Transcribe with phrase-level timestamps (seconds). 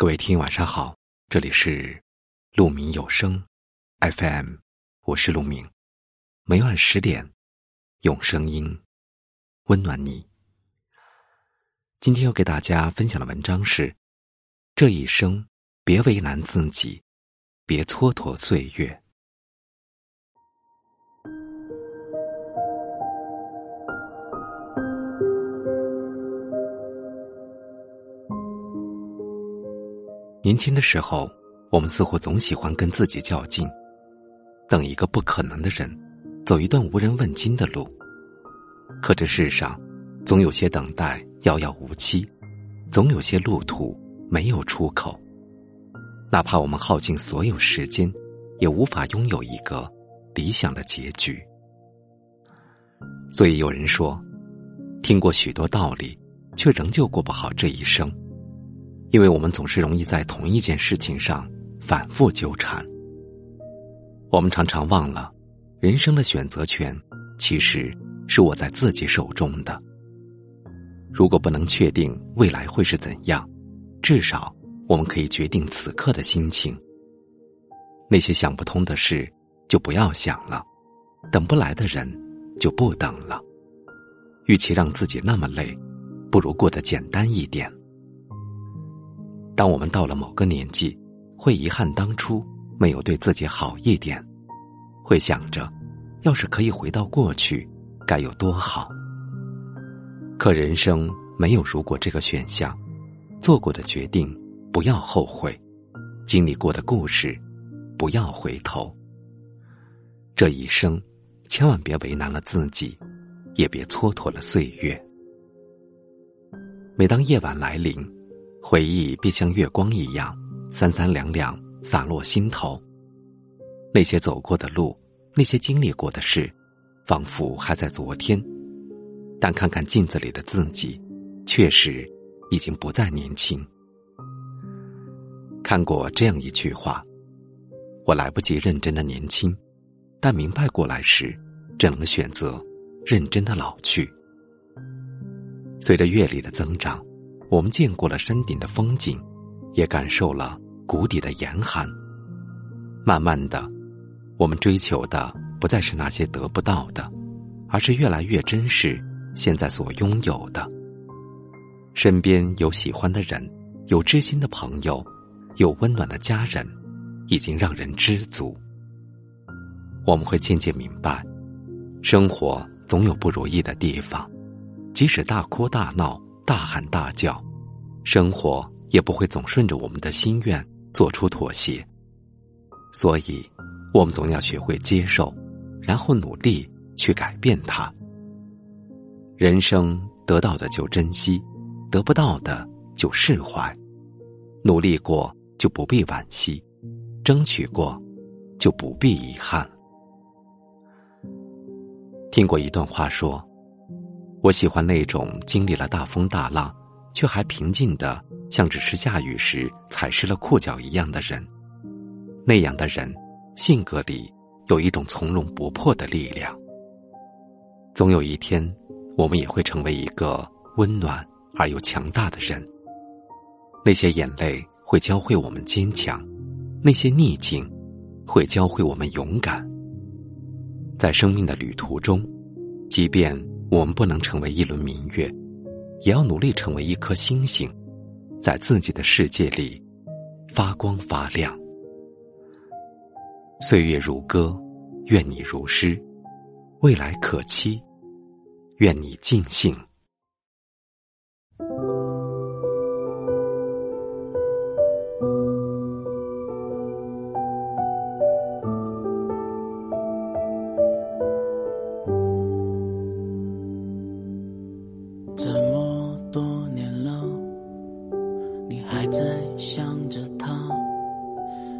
[0.00, 0.96] 各位听，晚上好，
[1.28, 2.02] 这里是
[2.54, 3.44] 鹿鸣有声
[3.98, 4.54] FM，
[5.02, 5.70] 我是鹿鸣，
[6.44, 7.30] 每晚十点
[8.00, 8.82] 用声音
[9.64, 10.26] 温暖你。
[12.00, 13.94] 今天要给大家分享的文章是：
[14.74, 15.46] 这一生
[15.84, 17.02] 别为难自己，
[17.66, 19.02] 别蹉跎岁月。
[30.50, 31.30] 年轻的时候，
[31.70, 33.68] 我们似乎总喜欢跟自己较劲，
[34.68, 35.88] 等一个不可能的人，
[36.44, 37.88] 走一段无人问津的路。
[39.00, 39.80] 可这世上，
[40.26, 42.28] 总有些等待遥遥无期，
[42.90, 43.96] 总有些路途
[44.28, 45.16] 没有出口。
[46.32, 48.12] 哪怕我们耗尽所有时间，
[48.58, 49.88] 也无法拥有一个
[50.34, 51.40] 理想的结局。
[53.30, 54.20] 所以有人说，
[55.00, 56.18] 听过许多道理，
[56.56, 58.12] 却仍旧过不好这一生。
[59.10, 61.48] 因为我们总是容易在同一件事情上
[61.80, 62.84] 反复纠缠，
[64.30, 65.32] 我们常常忘了，
[65.80, 66.96] 人生的选择权
[67.38, 67.92] 其实
[68.28, 69.82] 是握在自己手中的。
[71.12, 73.48] 如果不能确定未来会是怎样，
[74.00, 74.54] 至少
[74.88, 76.78] 我们可以决定此刻的心情。
[78.08, 79.28] 那些想不通的事
[79.68, 80.64] 就不要想了，
[81.32, 82.08] 等不来的人
[82.60, 83.40] 就不等了。
[84.46, 85.76] 与其让自己那么累，
[86.30, 87.72] 不如过得简单一点。
[89.60, 90.98] 当我们到了某个年纪，
[91.36, 92.42] 会遗憾当初
[92.78, 94.18] 没有对自己好一点，
[95.04, 95.70] 会想着，
[96.22, 97.68] 要是可以回到过去，
[98.06, 98.88] 该有多好。
[100.38, 102.74] 可人生没有如果这个选项，
[103.42, 104.34] 做过的决定
[104.72, 105.54] 不要后悔，
[106.26, 107.38] 经历过的故事
[107.98, 108.90] 不要回头。
[110.34, 110.98] 这一生，
[111.48, 112.98] 千万别为难了自己，
[113.56, 114.98] 也别蹉跎了岁月。
[116.96, 118.19] 每当夜晚来临。
[118.62, 120.36] 回忆便像月光一样，
[120.70, 122.80] 三三两两洒落心头。
[123.92, 124.96] 那些走过的路，
[125.34, 126.52] 那些经历过的事，
[127.06, 128.42] 仿佛还在昨天。
[129.40, 131.00] 但看看镜子里的自己，
[131.46, 132.08] 确实
[132.50, 133.66] 已经不再年轻。
[135.64, 137.02] 看过这样一句话
[138.06, 139.56] ：“我来不及认真的年轻，
[140.20, 141.34] 但明白过来时，
[141.78, 142.62] 只能选择
[143.06, 144.08] 认真的老去。”
[145.80, 147.02] 随着阅历的增长。
[147.50, 149.20] 我们见过了山顶的风景，
[149.72, 150.56] 也感受了
[150.86, 151.84] 谷底的严寒。
[153.04, 153.68] 慢慢的，
[154.36, 157.10] 我们追求的不再是那些得不到的，
[157.68, 159.02] 而是越来越珍视
[159.34, 160.70] 现在所拥有的。
[161.92, 163.44] 身边有喜欢的人，
[163.88, 165.04] 有知心的朋友，
[165.56, 166.64] 有温暖的家人，
[167.26, 168.56] 已经让人知足。
[170.06, 171.26] 我们会渐渐明白，
[172.00, 174.30] 生活总有不如意的地方，
[174.94, 176.20] 即使大哭大闹。
[176.44, 177.42] 大喊大叫，
[178.02, 181.86] 生活也不会总顺着我们的心愿做出妥协。
[182.92, 183.48] 所以，
[183.94, 185.32] 我们总要学会接受，
[185.80, 187.92] 然后努力去改变它。
[189.36, 191.40] 人生得到的就珍惜，
[191.90, 193.76] 得不到的就释怀。
[194.64, 196.62] 努力过就不必惋惜，
[197.22, 198.00] 争取过
[198.58, 199.68] 就不必遗憾。
[202.32, 203.44] 听过一段话说。
[204.42, 206.74] 我喜欢那种经历了大风大浪，
[207.12, 211.46] 却还平静的像只是下雨时踩湿了裤脚一样的人。
[212.46, 213.14] 那样的人，
[213.54, 214.32] 性格里
[214.68, 216.58] 有一种从容不迫的力量。
[217.94, 218.66] 总有一天，
[219.14, 221.22] 我们也会成为一个温暖
[221.56, 222.66] 而又强大的人。
[223.84, 226.26] 那些眼泪会教会我们坚强，
[226.82, 227.70] 那些逆境
[228.26, 229.68] 会教会我们勇敢。
[230.98, 232.26] 在生命的旅途中，
[232.88, 233.38] 即便。
[233.70, 235.32] 我们不能成为一轮明月，
[236.00, 237.72] 也要努力成为一颗星星，
[238.42, 239.80] 在自己的世界里
[240.48, 241.56] 发光发亮。
[243.60, 244.60] 岁月如歌，
[245.06, 245.96] 愿你如诗；
[246.80, 247.80] 未来可期，
[248.78, 249.72] 愿你尽兴。
[266.32, 266.42] 多
[266.72, 267.10] 年了，
[268.68, 269.20] 你还在
[269.58, 270.48] 想着他，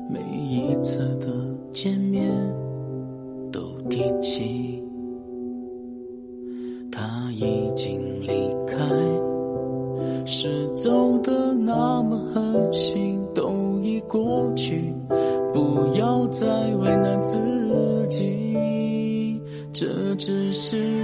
[0.09, 0.19] 每
[0.49, 1.27] 一次的
[1.73, 2.29] 见面
[3.53, 4.83] 都提起，
[6.91, 8.27] 他已经离
[8.67, 8.77] 开，
[10.27, 14.93] 是走的那么狠心，都已过去，
[15.53, 17.39] 不要再为难自
[18.09, 19.41] 己，
[19.73, 21.00] 这只是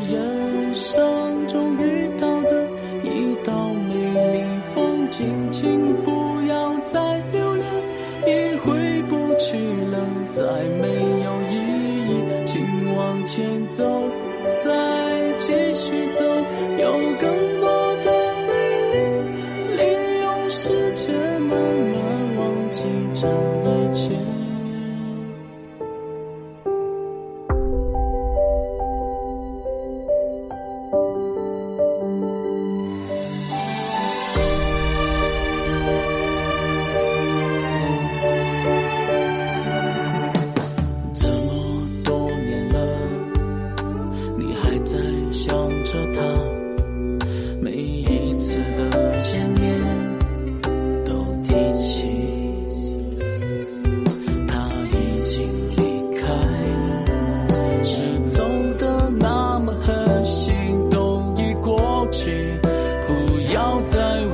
[47.76, 49.78] 每一次的见面
[51.04, 51.12] 都
[51.42, 52.08] 提起。
[54.48, 55.46] 他已经
[55.76, 56.24] 离开
[57.84, 58.42] 是走
[58.78, 60.54] 的那么狠心
[60.88, 62.58] 都已过去
[63.06, 64.24] 不要再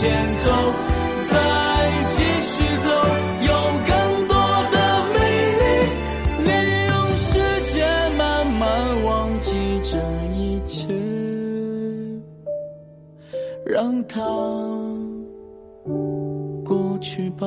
[0.00, 0.08] 前
[0.42, 0.50] 走
[1.24, 1.34] 再
[2.16, 2.88] 继续走
[3.46, 3.52] 有
[3.86, 4.34] 更多
[4.72, 4.76] 的
[5.12, 5.18] 美
[5.60, 5.62] 丽。
[6.38, 6.48] 你
[6.88, 7.28] 用时
[7.70, 7.76] 间
[8.16, 9.50] 慢慢忘记
[9.82, 9.98] 这
[10.38, 10.88] 一切
[13.66, 14.20] 让它
[16.64, 17.46] 过去吧。